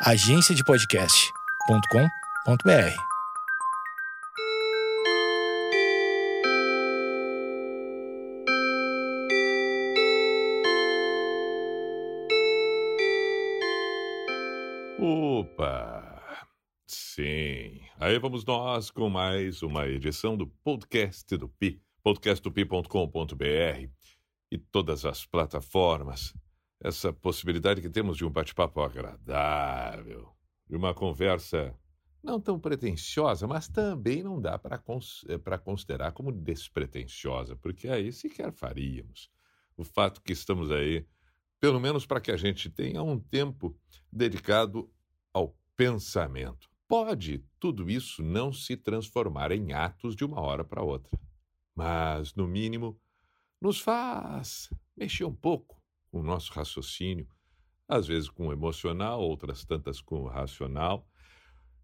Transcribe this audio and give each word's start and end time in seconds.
agenciadepodcast.com.br. 0.00 2.96
Opa! 15.00 16.22
Sim, 16.86 17.80
aí 17.98 18.20
vamos 18.20 18.44
nós 18.44 18.92
com 18.92 19.10
mais 19.10 19.64
uma 19.64 19.88
edição 19.88 20.36
do 20.36 20.46
podcast 20.46 21.36
do 21.36 21.48
Pi, 21.48 21.82
podcastdopi.com.br 22.04 23.88
e 24.50 24.58
todas 24.58 25.04
as 25.04 25.26
plataformas 25.26 26.32
essa 26.80 27.12
possibilidade 27.12 27.80
que 27.80 27.88
temos 27.88 28.16
de 28.16 28.24
um 28.24 28.30
bate-papo 28.30 28.80
agradável, 28.80 30.32
de 30.68 30.76
uma 30.76 30.94
conversa 30.94 31.74
não 32.22 32.40
tão 32.40 32.58
pretensiosa, 32.58 33.46
mas 33.46 33.68
também 33.68 34.22
não 34.22 34.40
dá 34.40 34.58
para 34.58 34.78
cons 34.78 35.24
eh, 35.28 35.38
considerar 35.58 36.12
como 36.12 36.32
despretensiosa, 36.32 37.56
porque 37.56 37.88
aí 37.88 38.12
sequer 38.12 38.52
faríamos. 38.52 39.30
O 39.76 39.84
fato 39.84 40.20
que 40.20 40.32
estamos 40.32 40.70
aí, 40.70 41.06
pelo 41.60 41.80
menos 41.80 42.04
para 42.06 42.20
que 42.20 42.30
a 42.32 42.36
gente 42.36 42.68
tenha 42.68 43.02
um 43.02 43.18
tempo 43.18 43.78
dedicado 44.12 44.90
ao 45.32 45.56
pensamento. 45.76 46.68
Pode 46.88 47.44
tudo 47.60 47.88
isso 47.88 48.22
não 48.22 48.52
se 48.52 48.76
transformar 48.76 49.52
em 49.52 49.72
atos 49.72 50.16
de 50.16 50.24
uma 50.24 50.40
hora 50.40 50.64
para 50.64 50.82
outra, 50.82 51.18
mas, 51.74 52.34
no 52.34 52.48
mínimo, 52.48 52.98
nos 53.60 53.80
faz 53.80 54.70
mexer 54.96 55.24
um 55.24 55.34
pouco 55.34 55.77
com 56.10 56.20
o 56.20 56.22
nosso 56.22 56.52
raciocínio, 56.52 57.28
às 57.88 58.06
vezes 58.06 58.28
com 58.28 58.48
o 58.48 58.52
emocional, 58.52 59.20
outras 59.20 59.64
tantas 59.64 60.00
com 60.00 60.22
o 60.22 60.28
racional. 60.28 61.08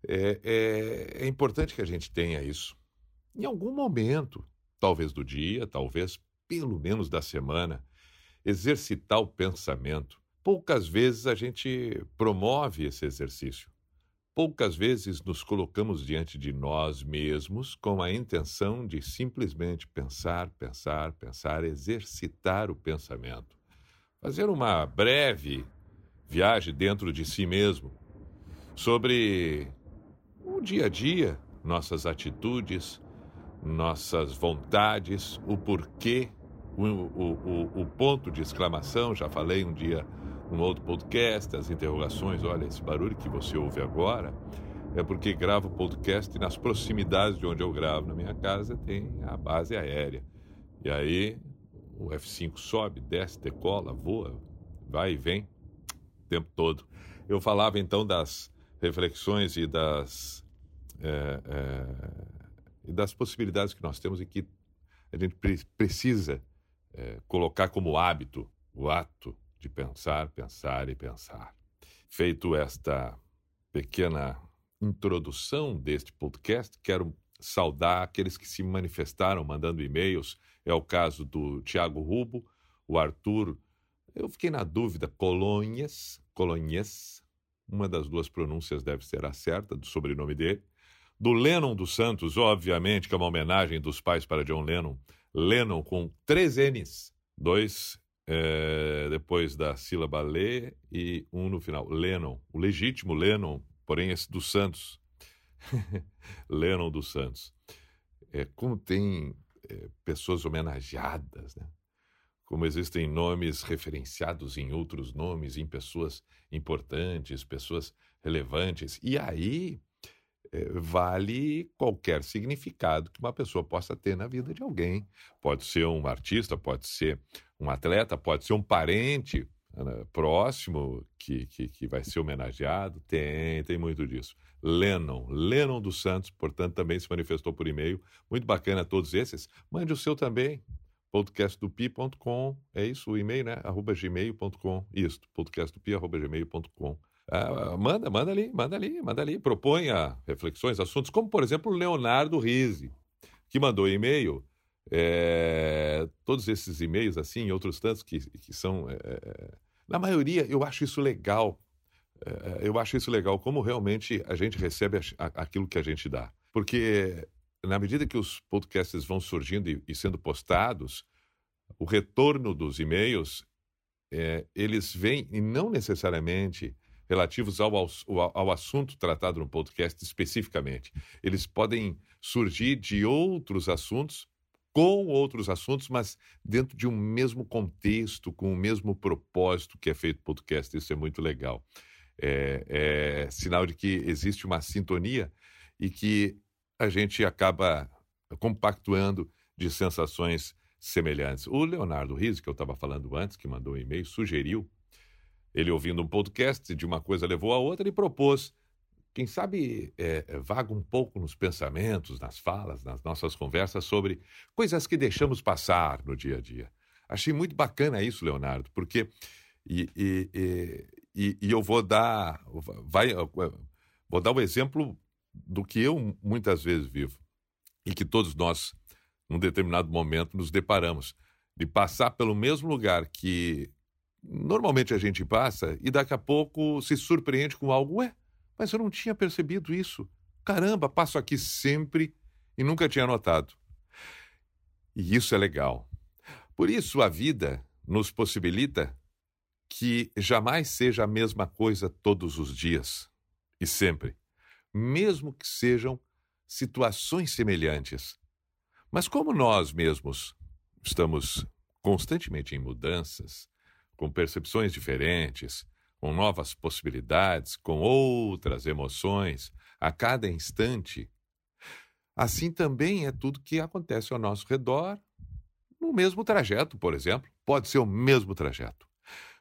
É, 0.06 0.40
é, 0.44 1.24
é 1.24 1.26
importante 1.26 1.74
que 1.74 1.80
a 1.80 1.86
gente 1.86 2.10
tenha 2.10 2.42
isso. 2.42 2.76
Em 3.34 3.44
algum 3.44 3.74
momento, 3.74 4.46
talvez 4.78 5.12
do 5.12 5.24
dia, 5.24 5.66
talvez 5.66 6.20
pelo 6.46 6.78
menos 6.78 7.08
da 7.08 7.22
semana, 7.22 7.82
exercitar 8.44 9.18
o 9.18 9.26
pensamento. 9.26 10.20
Poucas 10.42 10.86
vezes 10.86 11.26
a 11.26 11.34
gente 11.34 12.04
promove 12.18 12.84
esse 12.84 13.06
exercício. 13.06 13.70
Poucas 14.34 14.76
vezes 14.76 15.22
nos 15.22 15.42
colocamos 15.42 16.04
diante 16.04 16.36
de 16.36 16.52
nós 16.52 17.02
mesmos 17.02 17.74
com 17.76 18.02
a 18.02 18.12
intenção 18.12 18.86
de 18.86 19.00
simplesmente 19.00 19.88
pensar, 19.88 20.50
pensar, 20.50 21.12
pensar, 21.12 21.64
exercitar 21.64 22.70
o 22.70 22.76
pensamento 22.76 23.56
fazer 24.24 24.48
uma 24.48 24.86
breve 24.86 25.66
viagem 26.26 26.72
dentro 26.72 27.12
de 27.12 27.26
si 27.26 27.44
mesmo 27.44 27.92
sobre 28.74 29.68
o 30.42 30.62
dia 30.62 30.86
a 30.86 30.88
dia, 30.88 31.38
nossas 31.62 32.06
atitudes, 32.06 33.02
nossas 33.62 34.32
vontades, 34.32 35.38
o 35.46 35.58
porquê, 35.58 36.30
o, 36.74 36.84
o, 36.86 37.82
o, 37.82 37.84
ponto 37.84 38.30
de 38.30 38.40
exclamação. 38.40 39.14
Já 39.14 39.28
falei 39.28 39.62
um 39.62 39.74
dia 39.74 40.06
num 40.50 40.58
outro 40.62 40.82
podcast, 40.82 41.54
as 41.54 41.70
interrogações. 41.70 42.42
Olha, 42.44 42.64
esse 42.64 42.82
barulho 42.82 43.16
que 43.16 43.28
você 43.28 43.58
ouve 43.58 43.82
agora 43.82 44.32
é 44.96 45.02
porque 45.02 45.34
gravo 45.34 45.68
podcast 45.68 46.38
nas 46.38 46.56
proximidades 46.56 47.38
de 47.38 47.46
onde 47.46 47.62
eu 47.62 47.70
gravo, 47.70 48.06
na 48.06 48.14
minha 48.14 48.34
casa, 48.34 48.74
tem 48.74 49.06
a 49.24 49.36
base 49.36 49.76
aérea. 49.76 50.24
E 50.82 50.88
aí 50.88 51.36
o 51.98 52.08
F5 52.08 52.58
sobe, 52.58 53.00
desce, 53.00 53.38
decola, 53.40 53.92
voa, 53.92 54.40
vai 54.88 55.12
e 55.12 55.16
vem 55.16 55.48
o 56.24 56.28
tempo 56.28 56.50
todo. 56.54 56.86
Eu 57.28 57.40
falava 57.40 57.78
então 57.78 58.06
das 58.06 58.52
reflexões 58.80 59.56
e 59.56 59.66
das, 59.66 60.44
é, 61.00 61.42
é, 61.44 62.88
e 62.88 62.92
das 62.92 63.14
possibilidades 63.14 63.74
que 63.74 63.82
nós 63.82 63.98
temos 63.98 64.20
e 64.20 64.26
que 64.26 64.46
a 65.12 65.16
gente 65.16 65.34
pre 65.36 65.58
precisa 65.76 66.42
é, 66.92 67.20
colocar 67.26 67.68
como 67.68 67.96
hábito 67.96 68.50
o 68.74 68.90
ato 68.90 69.36
de 69.58 69.68
pensar, 69.68 70.28
pensar 70.30 70.88
e 70.88 70.94
pensar. 70.94 71.54
Feito 72.08 72.54
esta 72.54 73.18
pequena 73.72 74.38
introdução 74.80 75.76
deste 75.76 76.12
podcast, 76.12 76.78
quero 76.82 77.16
saudar 77.44 78.02
aqueles 78.02 78.36
que 78.36 78.48
se 78.48 78.62
manifestaram 78.62 79.44
mandando 79.44 79.82
e-mails. 79.82 80.38
É 80.64 80.72
o 80.72 80.82
caso 80.82 81.24
do 81.24 81.62
Tiago 81.62 82.00
Rubo, 82.00 82.44
o 82.88 82.98
Arthur. 82.98 83.56
Eu 84.14 84.28
fiquei 84.28 84.50
na 84.50 84.64
dúvida, 84.64 85.08
Colônias, 85.08 86.20
Colônias, 86.32 87.22
uma 87.68 87.88
das 87.88 88.08
duas 88.08 88.28
pronúncias 88.28 88.82
deve 88.82 89.04
ser 89.04 89.24
a 89.24 89.32
certa 89.32 89.76
do 89.76 89.86
sobrenome 89.86 90.34
dele. 90.34 90.62
Do 91.18 91.32
Lennon 91.32 91.74
dos 91.74 91.94
Santos, 91.94 92.36
obviamente, 92.36 93.08
que 93.08 93.14
é 93.14 93.16
uma 93.16 93.26
homenagem 93.26 93.80
dos 93.80 94.00
pais 94.00 94.26
para 94.26 94.44
John 94.44 94.62
Lennon. 94.62 94.98
Lennon 95.32 95.82
com 95.82 96.10
três 96.26 96.56
N's, 96.56 97.12
dois 97.36 97.98
é, 98.26 99.08
depois 99.10 99.56
da 99.56 99.76
sílaba 99.76 100.22
Lê 100.22 100.74
e 100.90 101.26
um 101.32 101.48
no 101.48 101.60
final. 101.60 101.88
Lennon, 101.88 102.40
o 102.52 102.58
legítimo 102.58 103.14
Lennon, 103.14 103.60
porém 103.86 104.10
esse 104.10 104.30
dos 104.30 104.50
Santos, 104.50 105.00
Lennon 106.48 106.90
dos 106.90 107.12
Santos. 107.12 107.54
É, 108.32 108.44
como 108.54 108.76
tem 108.76 109.34
é, 109.68 109.88
pessoas 110.04 110.44
homenageadas, 110.44 111.56
né? 111.56 111.68
como 112.44 112.66
existem 112.66 113.08
nomes 113.08 113.62
referenciados 113.62 114.56
em 114.56 114.72
outros 114.72 115.14
nomes, 115.14 115.56
em 115.56 115.66
pessoas 115.66 116.22
importantes, 116.52 117.42
pessoas 117.42 117.94
relevantes. 118.22 119.00
E 119.02 119.18
aí 119.18 119.80
é, 120.52 120.68
vale 120.74 121.70
qualquer 121.76 122.22
significado 122.22 123.10
que 123.10 123.18
uma 123.18 123.32
pessoa 123.32 123.64
possa 123.64 123.96
ter 123.96 124.16
na 124.16 124.28
vida 124.28 124.54
de 124.54 124.62
alguém. 124.62 125.06
Pode 125.40 125.64
ser 125.64 125.86
um 125.86 126.06
artista, 126.06 126.56
pode 126.56 126.86
ser 126.86 127.18
um 127.58 127.70
atleta, 127.70 128.16
pode 128.16 128.44
ser 128.44 128.52
um 128.52 128.62
parente 128.62 129.48
próximo 130.12 131.06
que, 131.18 131.46
que, 131.46 131.68
que 131.68 131.86
vai 131.86 132.04
ser 132.04 132.20
homenageado. 132.20 133.00
Tem, 133.06 133.62
tem 133.64 133.78
muito 133.78 134.06
disso. 134.06 134.36
Lennon, 134.62 135.26
Lennon 135.28 135.80
dos 135.80 136.00
Santos, 136.00 136.30
portanto, 136.30 136.74
também 136.74 136.98
se 136.98 137.06
manifestou 137.10 137.52
por 137.52 137.68
e-mail. 137.68 138.00
Muito 138.30 138.46
bacana 138.46 138.84
todos 138.84 139.12
esses. 139.14 139.48
Mande 139.70 139.92
o 139.92 139.96
seu 139.96 140.16
também, 140.16 140.62
podcastdopi.com, 141.12 142.56
é 142.74 142.84
isso 142.84 143.12
o 143.12 143.18
e-mail, 143.18 143.44
né? 143.44 143.60
arroba 143.62 143.94
gmail.com, 143.94 144.86
isso, 144.92 145.20
podcastdopi, 145.32 145.94
arroba. 145.94 146.18
Ah, 147.30 147.76
manda, 147.76 148.10
manda 148.10 148.30
ali, 148.30 148.50
manda 148.52 148.76
ali, 148.76 149.00
manda 149.00 149.22
ali. 149.22 149.38
Proponha 149.38 150.16
reflexões, 150.26 150.80
assuntos, 150.80 151.10
como, 151.10 151.28
por 151.28 151.42
exemplo, 151.42 151.72
o 151.72 151.74
Leonardo 151.74 152.38
Rizzi, 152.38 152.90
que 153.48 153.60
mandou 153.60 153.88
e-mail. 153.88 154.44
É, 154.90 156.06
todos 156.24 156.46
esses 156.46 156.80
e-mails, 156.80 157.16
assim, 157.16 157.46
e 157.46 157.52
outros 157.52 157.80
tantos 157.80 158.02
que, 158.02 158.18
que 158.18 158.52
são. 158.52 158.88
É, 158.90 159.56
na 159.88 159.98
maioria, 159.98 160.46
eu 160.46 160.62
acho 160.62 160.84
isso 160.84 161.00
legal, 161.00 161.60
é, 162.24 162.68
eu 162.68 162.78
acho 162.78 162.96
isso 162.96 163.10
legal, 163.10 163.38
como 163.38 163.60
realmente 163.60 164.22
a 164.26 164.34
gente 164.34 164.58
recebe 164.58 164.98
aquilo 165.18 165.68
que 165.68 165.78
a 165.78 165.82
gente 165.82 166.08
dá. 166.08 166.32
Porque 166.52 167.26
na 167.64 167.78
medida 167.78 168.06
que 168.06 168.16
os 168.16 168.40
podcasts 168.50 169.04
vão 169.04 169.20
surgindo 169.20 169.68
e, 169.86 169.94
sendo 169.94 170.18
postados, 170.18 171.04
o 171.78 171.84
retorno 171.84 172.54
dos 172.54 172.78
e-mails, 172.78 173.44
é, 174.12 174.46
eles 174.54 174.94
vêm, 174.94 175.28
e 175.32 175.40
não 175.40 175.70
necessariamente 175.70 176.76
relativos 177.08 177.60
ao, 177.60 177.74
ao, 177.76 177.88
ao, 178.06 178.50
assunto 178.50 178.96
tratado 178.96 179.40
no 179.40 179.48
podcast 179.48 180.02
especificamente. 180.02 180.92
Eles 181.22 181.46
podem 181.46 181.98
surgir 182.20 182.76
de 182.76 183.04
outros 183.04 183.68
assuntos, 183.68 184.26
com 184.74 185.06
outros 185.06 185.48
assuntos, 185.48 185.88
mas 185.88 186.18
dentro 186.44 186.76
de 186.76 186.86
um 186.86 186.90
mesmo 186.90 187.46
contexto, 187.46 188.30
com 188.30 188.52
o 188.52 188.56
mesmo 188.56 188.94
propósito 188.94 189.78
que 189.78 189.88
é 189.88 189.94
feito 189.94 190.20
podcast. 190.22 190.76
Isso 190.76 190.92
é 190.92 190.96
muito 190.96 191.22
legal 191.22 191.64
é, 192.20 192.64
é 192.68 193.30
sinal 193.30 193.66
de 193.66 193.74
que 193.74 194.02
existe 194.06 194.46
uma 194.46 194.60
sintonia 194.60 195.32
e 195.78 195.90
que 195.90 196.36
a 196.78 196.88
gente 196.88 197.24
acaba 197.24 197.90
compactuando 198.38 199.30
de 199.56 199.70
sensações 199.70 200.54
semelhantes. 200.78 201.46
O 201.46 201.64
Leonardo 201.64 202.14
Rizzi, 202.14 202.42
que 202.42 202.48
eu 202.48 202.52
estava 202.52 202.74
falando 202.76 203.16
antes, 203.16 203.36
que 203.36 203.48
mandou 203.48 203.74
um 203.74 203.76
e-mail, 203.76 204.04
sugeriu, 204.04 204.68
ele 205.54 205.70
ouvindo 205.70 206.02
um 206.02 206.08
podcast, 206.08 206.74
de 206.74 206.84
uma 206.84 207.00
coisa 207.00 207.26
levou 207.26 207.52
a 207.52 207.58
outra 207.58 207.88
e 207.88 207.92
propôs, 207.92 208.52
quem 209.14 209.26
sabe 209.28 209.94
é, 209.96 210.24
é, 210.26 210.38
vaga 210.40 210.74
um 210.74 210.82
pouco 210.82 211.20
nos 211.20 211.36
pensamentos, 211.36 212.18
nas 212.18 212.36
falas, 212.36 212.82
nas 212.82 213.00
nossas 213.04 213.36
conversas 213.36 213.84
sobre 213.84 214.20
coisas 214.56 214.88
que 214.88 214.96
deixamos 214.96 215.40
passar 215.40 216.04
no 216.04 216.16
dia 216.16 216.38
a 216.38 216.40
dia. 216.40 216.70
Achei 217.08 217.32
muito 217.32 217.54
bacana 217.54 218.02
isso, 218.02 218.24
Leonardo, 218.24 218.68
porque 218.74 219.08
e, 219.64 219.88
e, 219.96 220.88
e, 221.14 221.38
e 221.40 221.50
eu 221.50 221.62
vou 221.62 221.80
dar, 221.80 222.44
vai, 222.82 223.14
vou 224.08 224.20
dar 224.20 224.32
o 224.32 224.36
um 224.36 224.40
exemplo 224.40 224.98
do 225.32 225.64
que 225.64 225.80
eu 225.80 226.16
muitas 226.20 226.64
vezes 226.64 226.88
vivo 226.88 227.16
e 227.86 227.94
que 227.94 228.04
todos 228.04 228.34
nós, 228.34 228.74
num 229.28 229.38
determinado 229.38 229.88
momento, 229.88 230.36
nos 230.36 230.50
deparamos 230.50 231.14
de 231.56 231.66
passar 231.66 232.10
pelo 232.10 232.34
mesmo 232.34 232.68
lugar 232.68 233.06
que 233.06 233.70
normalmente 234.22 234.92
a 234.92 234.98
gente 234.98 235.24
passa 235.24 235.78
e 235.80 235.90
daqui 235.90 236.12
a 236.12 236.18
pouco 236.18 236.82
se 236.82 236.96
surpreende 236.96 237.56
com 237.56 237.70
algo. 237.70 237.96
Ué, 237.96 238.12
mas 238.58 238.72
eu 238.72 238.78
não 238.78 238.90
tinha 238.90 239.14
percebido 239.14 239.74
isso. 239.74 240.08
Caramba, 240.44 240.88
passo 240.88 241.18
aqui 241.18 241.38
sempre 241.38 242.14
e 242.56 242.62
nunca 242.62 242.88
tinha 242.88 243.06
notado. 243.06 243.54
E 244.94 245.14
isso 245.16 245.34
é 245.34 245.38
legal. 245.38 245.88
Por 246.56 246.70
isso 246.70 247.02
a 247.02 247.08
vida 247.08 247.64
nos 247.86 248.10
possibilita 248.10 248.96
que 249.68 250.12
jamais 250.16 250.68
seja 250.68 251.04
a 251.04 251.06
mesma 251.06 251.46
coisa 251.46 251.90
todos 251.90 252.38
os 252.38 252.56
dias 252.56 253.10
e 253.60 253.66
sempre, 253.66 254.16
mesmo 254.72 255.32
que 255.32 255.46
sejam 255.46 256.00
situações 256.46 257.32
semelhantes. 257.32 258.18
Mas 258.90 259.08
como 259.08 259.32
nós 259.32 259.72
mesmos 259.72 260.34
estamos 260.84 261.44
constantemente 261.82 262.54
em 262.54 262.58
mudanças, 262.58 263.48
com 263.96 264.10
percepções 264.10 264.72
diferentes, 264.72 265.66
com 266.04 266.12
novas 266.12 266.52
possibilidades, 266.52 267.56
com 267.56 267.80
outras 267.80 268.66
emoções 268.66 269.50
a 269.80 269.90
cada 269.90 270.28
instante, 270.28 271.10
assim 272.14 272.52
também 272.52 273.06
é 273.06 273.10
tudo 273.10 273.40
que 273.40 273.58
acontece 273.58 274.12
ao 274.12 274.18
nosso 274.18 274.46
redor 274.46 275.00
no 275.80 275.94
mesmo 275.94 276.22
trajeto, 276.22 276.76
por 276.76 276.92
exemplo. 276.92 277.30
Pode 277.46 277.68
ser 277.68 277.78
o 277.78 277.86
mesmo 277.86 278.34
trajeto. 278.34 278.86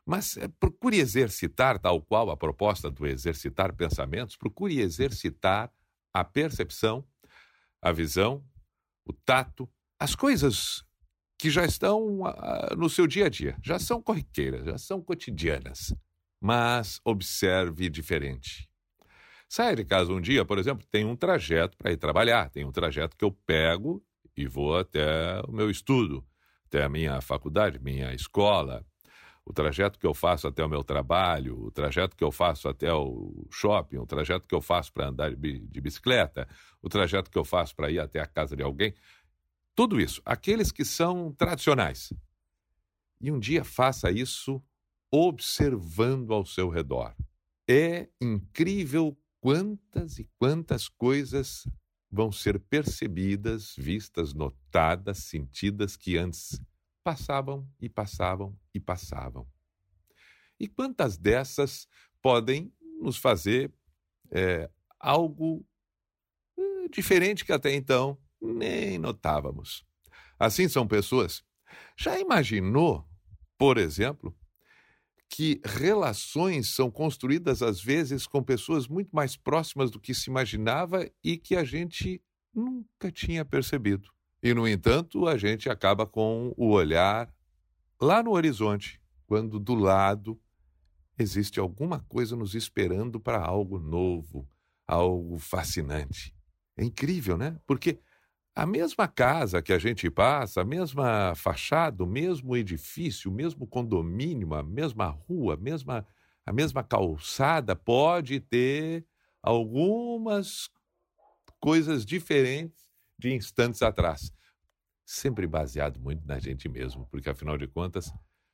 Mas 0.06 0.38
é, 0.38 0.48
procure 0.48 1.00
exercitar, 1.00 1.78
tal 1.80 2.02
qual 2.02 2.32
a 2.32 2.38
proposta 2.38 2.90
do 2.90 3.06
exercitar 3.06 3.76
pensamentos, 3.76 4.38
procure 4.38 4.80
exercitar 4.80 5.70
a 6.14 6.24
percepção, 6.24 7.06
a 7.82 7.92
visão, 7.92 8.42
o 9.04 9.12
tato, 9.12 9.70
as 10.00 10.16
coisas 10.16 10.86
que 11.38 11.50
já 11.50 11.66
estão 11.66 12.22
uh, 12.22 12.74
no 12.78 12.90
seu 12.90 13.06
dia 13.06 13.26
a 13.26 13.30
dia, 13.30 13.58
já 13.62 13.78
são 13.78 14.02
corriqueiras, 14.02 14.64
já 14.64 14.78
são 14.78 15.02
cotidianas. 15.02 15.94
Mas 16.44 17.00
observe 17.06 17.90
diferente. 17.90 18.70
Saia 19.48 19.78
de 19.78 19.86
casa 19.86 20.12
um 20.12 20.20
dia, 20.20 20.44
por 20.44 20.60
exemplo, 20.60 20.86
tem 20.92 21.06
um 21.06 21.16
trajeto 21.16 21.78
para 21.78 21.94
ir 21.94 21.96
trabalhar, 21.96 22.50
tem 22.50 22.66
um 22.66 22.72
trajeto 22.72 23.16
que 23.16 23.24
eu 23.24 23.32
pego 23.32 24.04
e 24.36 24.46
vou 24.46 24.78
até 24.78 25.40
o 25.48 25.54
meu 25.54 25.72
estudo, 25.72 26.22
até 26.66 26.84
a 26.84 26.90
minha 26.90 27.22
faculdade, 27.22 27.80
minha 27.80 28.14
escola, 28.14 28.86
o 29.46 29.54
trajeto 29.54 29.98
que 29.98 30.06
eu 30.06 30.14
faço 30.14 30.46
até 30.46 30.66
o 30.66 30.68
meu 30.68 30.84
trabalho, 30.84 31.58
o 31.58 31.72
trajeto 31.72 32.14
que 32.14 32.24
eu 32.26 32.32
faço 32.32 32.68
até 32.68 32.94
o 32.94 33.48
shopping, 33.50 34.00
o 34.00 34.06
trajeto 34.06 34.46
que 34.46 34.54
eu 34.54 34.62
faço 34.62 34.92
para 34.92 35.08
andar 35.08 35.34
de 35.34 35.80
bicicleta, 35.80 36.46
o 36.82 36.90
trajeto 36.90 37.32
que 37.32 37.38
eu 37.38 37.46
faço 37.46 37.74
para 37.74 37.90
ir 37.90 38.00
até 38.00 38.20
a 38.20 38.28
casa 38.28 38.54
de 38.54 38.64
alguém. 38.64 38.94
Tudo 39.74 39.98
isso, 39.98 40.22
aqueles 40.26 40.74
que 40.74 40.84
são 40.84 41.32
tradicionais. 41.32 42.12
E 43.22 43.32
um 43.32 43.40
dia 43.40 43.64
faça 43.64 44.12
isso 44.12 44.62
observando 45.16 46.34
ao 46.34 46.44
seu 46.44 46.70
redor. 46.70 47.16
É 47.70 48.10
incrível 48.20 49.16
quantas 49.40 50.18
e 50.18 50.28
quantas 50.40 50.90
coisas 50.90 51.68
vão 52.10 52.32
ser 52.32 52.60
percebidas, 52.60 53.76
vistas, 53.78 54.34
notadas, 54.34 55.20
sentidas 55.20 55.96
que 55.96 56.18
antes 56.18 56.60
passavam 57.04 57.70
e 57.80 57.88
passavam 57.88 58.58
e 58.74 58.80
passavam. 58.80 59.48
E 60.60 60.68
quantas 60.68 61.16
dessas 61.16 61.88
podem 62.20 62.74
nos 63.00 63.18
fazer 63.18 63.72
é, 64.32 64.68
algo 65.00 65.64
eh, 66.58 66.88
diferente 66.92 67.46
que 67.46 67.52
até 67.54 67.72
então 67.72 68.18
nem 68.42 68.98
notávamos. 68.98 69.86
Assim 70.40 70.68
são 70.68 70.88
pessoas. 70.88 71.44
Já 71.96 72.20
imaginou, 72.20 73.08
por 73.60 73.78
exemplo, 73.78 74.36
que 75.34 75.60
relações 75.66 76.76
são 76.76 76.92
construídas 76.92 77.64
às 77.64 77.82
vezes 77.82 78.28
com 78.28 78.44
pessoas 78.44 78.88
muito 78.88 79.10
mais 79.16 79.36
próximas 79.36 79.90
do 79.90 80.00
que 80.00 80.14
se 80.14 80.30
imaginava 80.30 81.10
e 81.24 81.40
que 81.40 81.56
a 81.56 81.64
gente 81.64 82.22
nunca 82.54 83.12
tinha 83.12 83.44
percebido? 83.44 84.12
E, 84.44 84.54
no 84.54 84.68
entanto, 84.68 85.28
a 85.28 85.36
gente 85.36 85.72
acaba 85.72 86.06
com 86.06 86.54
o 86.56 86.70
olhar 86.70 87.34
lá 88.00 88.22
no 88.22 88.30
horizonte, 88.30 89.02
quando 89.26 89.60
do 89.60 89.74
lado 89.74 90.40
existe 91.18 91.60
alguma 91.60 92.00
coisa 92.02 92.36
nos 92.36 92.54
esperando 92.54 93.20
para 93.20 93.44
algo 93.44 93.80
novo, 93.80 94.48
algo 94.86 95.40
fascinante. 95.40 96.32
É 96.78 96.84
incrível, 96.84 97.40
né? 97.40 97.60
Porque 97.66 98.00
a 98.56 98.66
mesma 98.66 99.08
casa 99.08 99.62
que 99.62 99.74
a 99.74 99.80
gente 99.80 100.10
passa, 100.12 100.62
a 100.62 100.66
mesma 100.66 101.34
fachada, 101.36 102.04
o 102.04 102.08
mesmo 102.08 102.56
edifício, 102.56 103.32
o 103.32 103.34
mesmo 103.34 103.66
condomínio, 103.66 104.54
a 104.54 104.62
mesma 104.64 105.08
rua, 105.08 105.56
a 105.56 105.58
mesma, 105.58 106.06
a 106.46 106.54
mesma 106.54 106.84
calçada 106.84 107.76
pode 107.76 108.40
ter 108.40 109.06
algumas 109.42 110.70
coisas 111.60 112.06
diferentes 112.06 112.90
de 113.20 113.34
instantes 113.34 113.82
atrás. 113.82 114.32
Sempre 115.06 115.48
baseado 115.48 116.00
muito 116.00 116.26
na 116.28 116.40
gente 116.40 116.70
mesmo, 116.70 117.08
porque 117.08 117.30
afinal 117.30 117.58
de 117.58 117.68
contas, 117.68 118.12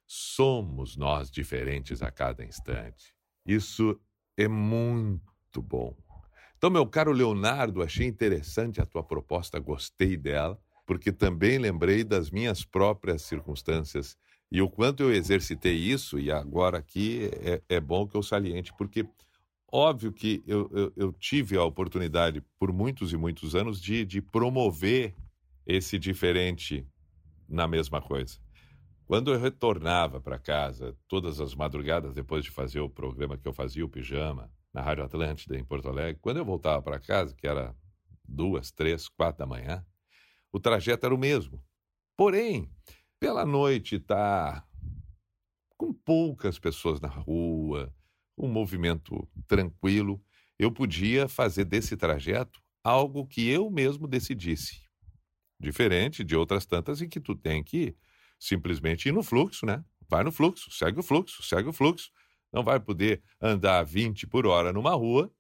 somos 0.08 0.98
nós 0.98 1.32
diferentes 1.32 2.02
a 2.02 2.12
cada 2.12 2.44
instante. 2.46 3.16
Isso 3.46 4.00
é 4.38 4.48
muito 4.48 5.62
bom. 5.62 5.96
Então, 6.60 6.70
meu 6.70 6.86
caro 6.86 7.14
Leonardo, 7.14 7.82
achei 7.82 8.06
interessante 8.06 8.82
a 8.82 8.86
tua 8.86 9.02
proposta, 9.02 9.58
gostei 9.58 10.18
dela, 10.18 10.60
porque 10.86 11.10
também 11.10 11.58
lembrei 11.58 12.04
das 12.04 12.30
minhas 12.30 12.66
próprias 12.66 13.22
circunstâncias 13.22 14.18
e 14.52 14.62
o 14.62 14.70
quanto 14.70 15.02
eu 15.02 15.14
exercitei 15.14 15.76
isso, 15.76 16.20
e 16.20 16.30
agora 16.30 16.78
aqui 16.78 17.30
é, 17.42 17.62
é 17.70 17.80
bom 17.80 18.06
que 18.06 18.18
eu 18.18 18.22
saliente, 18.22 18.74
porque 18.78 19.08
Óbvio 19.72 20.12
que 20.12 20.44
eu, 20.48 20.68
eu, 20.74 20.94
eu, 20.96 21.14
tive 21.14 21.56
a 21.56 21.64
oportunidade, 21.64 22.42
por 22.58 22.74
muitos 22.74 23.14
e 23.14 23.18
muitos 23.18 23.56
anos, 23.56 23.80
de, 23.80 24.04
de 24.04 24.20
promover 24.20 25.14
esse 25.66 26.00
diferente 26.00 26.88
na 27.48 27.68
mesma 27.68 28.02
coisa. 28.02 28.40
Quando 29.06 29.32
eu 29.32 29.40
retornava 29.40 30.20
para 30.20 30.40
casa, 30.40 30.98
todas 31.08 31.40
as 31.40 31.54
madrugadas, 31.54 32.16
depois 32.16 32.44
de 32.44 32.50
fazer 32.50 32.80
o 32.80 32.90
programa 32.90 33.38
que 33.38 33.48
eu 33.48 33.54
fazia, 33.54 33.86
o 33.86 33.90
Pijama, 33.90 34.52
na 34.74 34.82
Rádio 34.82 35.04
Atlântida, 35.04 35.58
em 35.58 35.64
Porto 35.64 35.90
Alegre, 35.90 36.20
quando 36.22 36.38
eu 36.38 36.46
voltava 36.46 36.82
para 36.82 37.00
casa, 37.00 37.36
que 37.36 37.48
era 37.48 37.76
duas, 38.24 38.72
três, 38.72 39.08
quatro 39.08 39.40
da 39.40 39.46
manhã, 39.46 39.86
o 40.52 40.60
trajeto 40.60 41.06
era 41.06 41.16
o 41.16 41.18
mesmo. 41.18 41.64
Porém, 42.16 42.70
pela 43.20 43.46
noite 43.46 44.00
tá 44.00 44.66
com 45.78 45.94
poucas 45.94 46.60
pessoas 46.60 47.00
na 47.00 47.08
rua, 47.08 47.94
um 48.38 48.48
movimento 48.48 49.28
tranquilo, 49.48 50.22
eu 50.58 50.72
podia 50.72 51.28
fazer 51.28 51.66
desse 51.66 51.96
trajeto 51.96 52.62
algo 52.84 53.26
que 53.26 53.48
eu 53.50 53.70
mesmo 53.70 54.08
decidisse. 54.08 54.82
Diferente 55.60 56.24
de 56.24 56.36
outras 56.36 56.66
tantas 56.66 57.02
em 57.02 57.10
que 57.10 57.20
tu 57.20 57.36
tem 57.36 57.64
que 57.64 57.96
simplesmente 58.40 59.10
ir 59.10 59.12
no 59.12 59.24
fluxo, 59.24 59.66
né? 59.66 59.84
Vai 60.10 60.24
no 60.24 60.32
fluxo, 60.32 60.72
segue 60.72 61.00
o 61.00 61.04
fluxo, 61.04 61.44
segue 61.44 61.70
o 61.70 61.74
fluxo. 61.74 62.10
Não 62.52 62.64
vai 62.64 62.80
poder 62.80 63.22
andar 63.42 63.80
a 63.80 63.84
20 63.84 64.28
por 64.28 64.46
hora 64.46 64.74
numa 64.74 64.94
rua, 64.94 65.32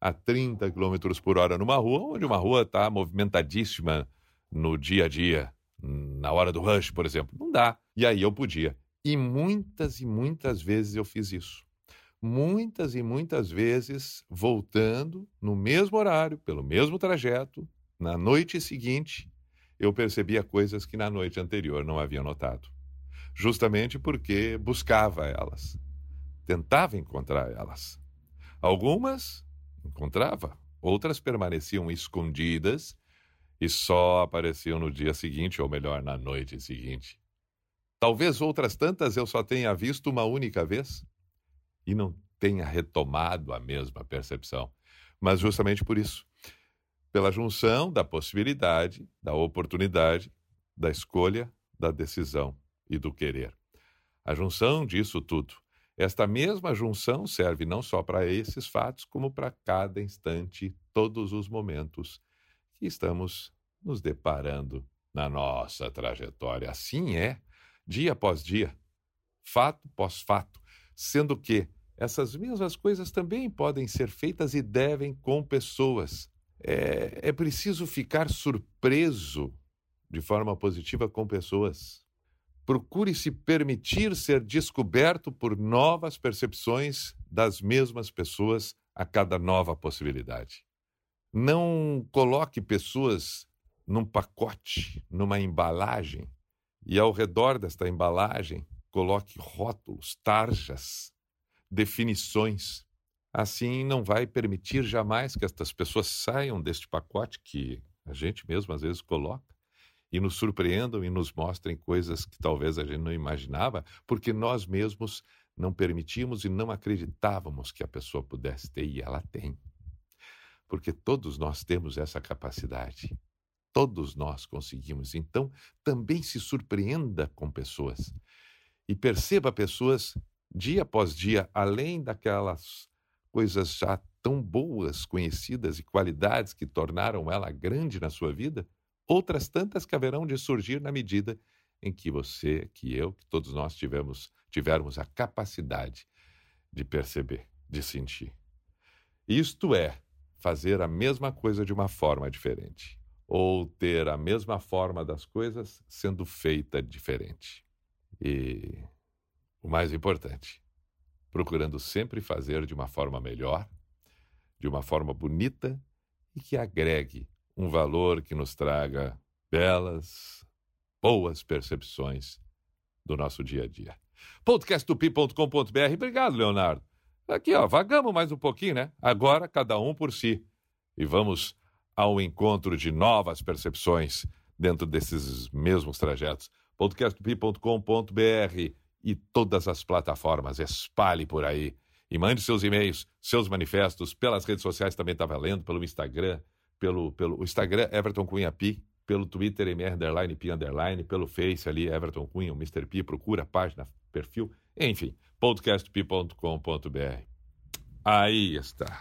a 0.00 0.12
30 0.12 0.70
km 0.70 0.96
por 1.22 1.38
hora 1.38 1.58
numa 1.58 1.76
rua, 1.76 2.14
onde 2.14 2.24
uma 2.24 2.36
rua 2.36 2.62
está 2.62 2.88
movimentadíssima 2.90 4.08
no 4.50 4.76
dia 4.76 5.06
a 5.06 5.08
dia, 5.08 5.52
na 5.80 6.32
hora 6.32 6.52
do 6.52 6.60
rush, 6.60 6.90
por 6.90 7.06
exemplo. 7.06 7.36
Não 7.38 7.50
dá. 7.50 7.78
E 7.96 8.06
aí 8.06 8.22
eu 8.22 8.32
podia. 8.32 8.76
E 9.04 9.16
muitas 9.16 10.00
e 10.00 10.06
muitas 10.06 10.62
vezes 10.62 10.94
eu 10.94 11.04
fiz 11.04 11.32
isso 11.32 11.64
muitas 12.22 12.94
e 12.94 13.02
muitas 13.02 13.50
vezes 13.50 14.24
voltando 14.30 15.28
no 15.40 15.56
mesmo 15.56 15.98
horário, 15.98 16.38
pelo 16.38 16.62
mesmo 16.62 16.96
trajeto, 16.96 17.68
na 17.98 18.16
noite 18.16 18.60
seguinte, 18.60 19.28
eu 19.78 19.92
percebia 19.92 20.44
coisas 20.44 20.86
que 20.86 20.96
na 20.96 21.10
noite 21.10 21.40
anterior 21.40 21.84
não 21.84 21.98
havia 21.98 22.22
notado. 22.22 22.68
Justamente 23.34 23.98
porque 23.98 24.56
buscava 24.56 25.26
elas, 25.26 25.76
tentava 26.46 26.96
encontrar 26.96 27.50
elas. 27.52 28.00
Algumas 28.60 29.44
encontrava, 29.84 30.56
outras 30.80 31.18
permaneciam 31.20 31.90
escondidas 31.90 32.96
e 33.60 33.68
só 33.68 34.22
apareciam 34.22 34.78
no 34.78 34.90
dia 34.90 35.14
seguinte, 35.14 35.62
ou 35.62 35.68
melhor, 35.68 36.02
na 36.02 36.16
noite 36.16 36.60
seguinte. 36.60 37.20
Talvez 38.00 38.40
outras 38.40 38.74
tantas 38.74 39.16
eu 39.16 39.26
só 39.26 39.42
tenha 39.42 39.72
visto 39.74 40.10
uma 40.10 40.24
única 40.24 40.64
vez 40.64 41.04
e 41.86 41.94
não 41.94 42.14
tenha 42.38 42.64
retomado 42.64 43.52
a 43.52 43.60
mesma 43.60 44.04
percepção. 44.04 44.72
Mas 45.20 45.38
justamente 45.38 45.84
por 45.84 45.96
isso, 45.96 46.26
pela 47.12 47.30
junção 47.30 47.92
da 47.92 48.02
possibilidade, 48.02 49.08
da 49.22 49.32
oportunidade, 49.32 50.32
da 50.76 50.90
escolha, 50.90 51.52
da 51.78 51.92
decisão 51.92 52.58
e 52.90 52.98
do 52.98 53.12
querer. 53.12 53.56
A 54.24 54.34
junção 54.34 54.84
disso 54.84 55.20
tudo. 55.20 55.54
Esta 55.96 56.26
mesma 56.26 56.74
junção 56.74 57.26
serve 57.26 57.64
não 57.64 57.82
só 57.82 58.02
para 58.02 58.26
esses 58.26 58.66
fatos, 58.66 59.04
como 59.04 59.30
para 59.30 59.50
cada 59.64 60.00
instante, 60.00 60.74
todos 60.92 61.32
os 61.32 61.48
momentos 61.48 62.20
que 62.78 62.86
estamos 62.86 63.52
nos 63.82 64.00
deparando 64.00 64.86
na 65.12 65.28
nossa 65.28 65.90
trajetória. 65.90 66.70
Assim 66.70 67.16
é, 67.16 67.40
dia 67.86 68.12
após 68.12 68.42
dia 68.42 68.76
fato 69.44 69.88
pós-fato, 69.96 70.60
sendo 70.94 71.36
que 71.36 71.68
essas 71.96 72.34
mesmas 72.34 72.76
coisas 72.76 73.10
também 73.10 73.50
podem 73.50 73.86
ser 73.86 74.08
feitas 74.08 74.54
e 74.54 74.62
devem 74.62 75.14
com 75.14 75.42
pessoas. 75.42 76.30
É, 76.64 77.28
é 77.28 77.32
preciso 77.32 77.86
ficar 77.86 78.30
surpreso 78.30 79.52
de 80.10 80.20
forma 80.20 80.56
positiva 80.56 81.08
com 81.08 81.26
pessoas. 81.26 82.04
Procure 82.64 83.14
se 83.14 83.30
permitir 83.30 84.14
ser 84.14 84.40
descoberto 84.40 85.32
por 85.32 85.56
novas 85.56 86.16
percepções 86.16 87.14
das 87.30 87.60
mesmas 87.60 88.10
pessoas 88.10 88.74
a 88.94 89.04
cada 89.04 89.38
nova 89.38 89.74
possibilidade. 89.74 90.64
Não 91.32 92.06
coloque 92.12 92.60
pessoas 92.60 93.46
num 93.86 94.04
pacote, 94.04 95.04
numa 95.10 95.40
embalagem, 95.40 96.30
e 96.86 96.98
ao 96.98 97.10
redor 97.10 97.58
desta 97.58 97.88
embalagem 97.88 98.66
coloque 98.90 99.38
rótulos, 99.38 100.16
tarjas, 100.22 101.12
definições. 101.70 102.84
Assim 103.32 103.82
não 103.84 104.04
vai 104.04 104.26
permitir 104.26 104.84
jamais 104.84 105.34
que 105.34 105.44
estas 105.44 105.72
pessoas 105.72 106.06
saiam 106.06 106.60
deste 106.60 106.86
pacote 106.86 107.40
que 107.40 107.82
a 108.04 108.12
gente 108.12 108.46
mesmo 108.46 108.74
às 108.74 108.82
vezes 108.82 109.00
coloca 109.00 109.51
e 110.12 110.20
nos 110.20 110.34
surpreendam 110.34 111.02
e 111.02 111.08
nos 111.08 111.32
mostrem 111.32 111.76
coisas 111.76 112.26
que 112.26 112.38
talvez 112.38 112.78
a 112.78 112.84
gente 112.84 112.98
não 112.98 113.12
imaginava, 113.12 113.84
porque 114.06 114.32
nós 114.32 114.66
mesmos 114.66 115.22
não 115.56 115.72
permitimos 115.72 116.44
e 116.44 116.48
não 116.48 116.70
acreditávamos 116.70 117.72
que 117.72 117.82
a 117.82 117.88
pessoa 117.88 118.22
pudesse 118.22 118.70
ter, 118.70 118.84
e 118.84 119.00
ela 119.00 119.22
tem. 119.30 119.58
Porque 120.68 120.92
todos 120.92 121.38
nós 121.38 121.64
temos 121.64 121.96
essa 121.96 122.20
capacidade. 122.20 123.18
Todos 123.72 124.14
nós 124.14 124.44
conseguimos. 124.44 125.14
Então, 125.14 125.50
também 125.82 126.22
se 126.22 126.38
surpreenda 126.38 127.30
com 127.34 127.50
pessoas 127.50 128.14
e 128.88 128.94
perceba 128.94 129.50
pessoas 129.50 130.16
dia 130.54 130.82
após 130.82 131.16
dia, 131.16 131.48
além 131.54 132.02
daquelas 132.02 132.88
coisas 133.30 133.74
já 133.74 133.98
tão 134.22 134.42
boas, 134.42 135.06
conhecidas 135.06 135.78
e 135.78 135.82
qualidades 135.82 136.52
que 136.52 136.66
tornaram 136.66 137.30
ela 137.30 137.50
grande 137.50 137.98
na 137.98 138.10
sua 138.10 138.32
vida, 138.32 138.66
outras 139.12 139.48
tantas 139.48 139.84
que 139.84 139.94
haverão 139.94 140.26
de 140.26 140.38
surgir 140.38 140.80
na 140.80 140.90
medida 140.90 141.38
em 141.82 141.92
que 141.92 142.10
você, 142.10 142.70
que 142.72 142.94
eu, 142.94 143.12
que 143.12 143.26
todos 143.26 143.52
nós 143.52 143.74
tivemos, 143.74 144.32
tivermos 144.50 144.98
a 144.98 145.04
capacidade 145.04 146.06
de 146.72 146.84
perceber, 146.84 147.46
de 147.68 147.82
sentir. 147.82 148.32
Isto 149.28 149.74
é 149.74 150.00
fazer 150.38 150.80
a 150.80 150.88
mesma 150.88 151.30
coisa 151.30 151.64
de 151.64 151.72
uma 151.72 151.88
forma 151.88 152.30
diferente, 152.30 152.98
ou 153.26 153.66
ter 153.66 154.08
a 154.08 154.16
mesma 154.16 154.58
forma 154.58 155.04
das 155.04 155.26
coisas 155.26 155.84
sendo 155.88 156.24
feita 156.24 156.82
diferente. 156.82 157.64
E 158.20 158.82
o 159.62 159.68
mais 159.68 159.92
importante, 159.92 160.62
procurando 161.30 161.78
sempre 161.78 162.20
fazer 162.20 162.64
de 162.64 162.72
uma 162.72 162.88
forma 162.88 163.20
melhor, 163.20 163.68
de 164.58 164.66
uma 164.66 164.82
forma 164.82 165.12
bonita 165.12 165.78
e 166.34 166.40
que 166.40 166.56
agregue 166.56 167.28
um 167.56 167.68
valor 167.68 168.22
que 168.22 168.34
nos 168.34 168.54
traga 168.54 169.18
belas, 169.50 170.44
boas 171.00 171.42
percepções 171.42 172.40
do 173.04 173.16
nosso 173.16 173.42
dia 173.44 173.64
a 173.64 173.68
dia. 173.68 173.96
podcasttupi.com.br. 174.44 175.94
Obrigado, 175.94 176.36
Leonardo. 176.36 176.82
Aqui, 177.28 177.54
ó, 177.54 177.66
vagamos 177.66 178.12
mais 178.12 178.30
um 178.32 178.36
pouquinho, 178.36 178.74
né? 178.74 178.92
Agora, 179.00 179.48
cada 179.48 179.78
um 179.78 179.94
por 179.94 180.12
si. 180.12 180.44
E 180.96 181.04
vamos 181.04 181.56
ao 181.94 182.20
encontro 182.20 182.76
de 182.76 182.90
novas 182.90 183.42
percepções 183.42 184.26
dentro 184.58 184.86
desses 184.86 185.48
mesmos 185.50 185.98
trajetos. 185.98 186.50
podcasttupi.com.br 186.76 188.72
e 189.04 189.14
todas 189.32 189.66
as 189.68 189.82
plataformas. 189.82 190.58
Espalhe 190.58 191.26
por 191.26 191.44
aí. 191.44 191.76
E 192.10 192.18
mande 192.18 192.42
seus 192.42 192.62
e-mails, 192.62 193.06
seus 193.20 193.48
manifestos, 193.48 194.14
pelas 194.14 194.44
redes 194.44 194.62
sociais 194.62 194.94
também 194.94 195.12
está 195.12 195.24
valendo, 195.24 195.64
pelo 195.64 195.82
Instagram, 195.82 196.40
pelo, 196.82 197.12
pelo 197.12 197.44
Instagram 197.44 197.88
Everton 197.92 198.26
Cunha 198.26 198.50
Pi, 198.50 198.82
pelo 199.06 199.24
Twitter 199.24 199.68
MR 199.68 199.94
underline 199.94 200.34
Pi 200.34 200.50
underline, 200.50 201.04
pelo 201.04 201.28
Face 201.28 201.68
ali 201.68 201.86
Everton 201.86 202.26
Cunha, 202.26 202.52
o 202.52 202.56
Mr. 202.56 202.84
Pi, 202.86 203.04
procura 203.04 203.44
a 203.44 203.46
página, 203.46 203.86
perfil, 204.10 204.50
enfim, 204.76 205.14
podcastpi.com.br. 205.38 207.22
Aí 208.04 208.56
está. 208.56 209.00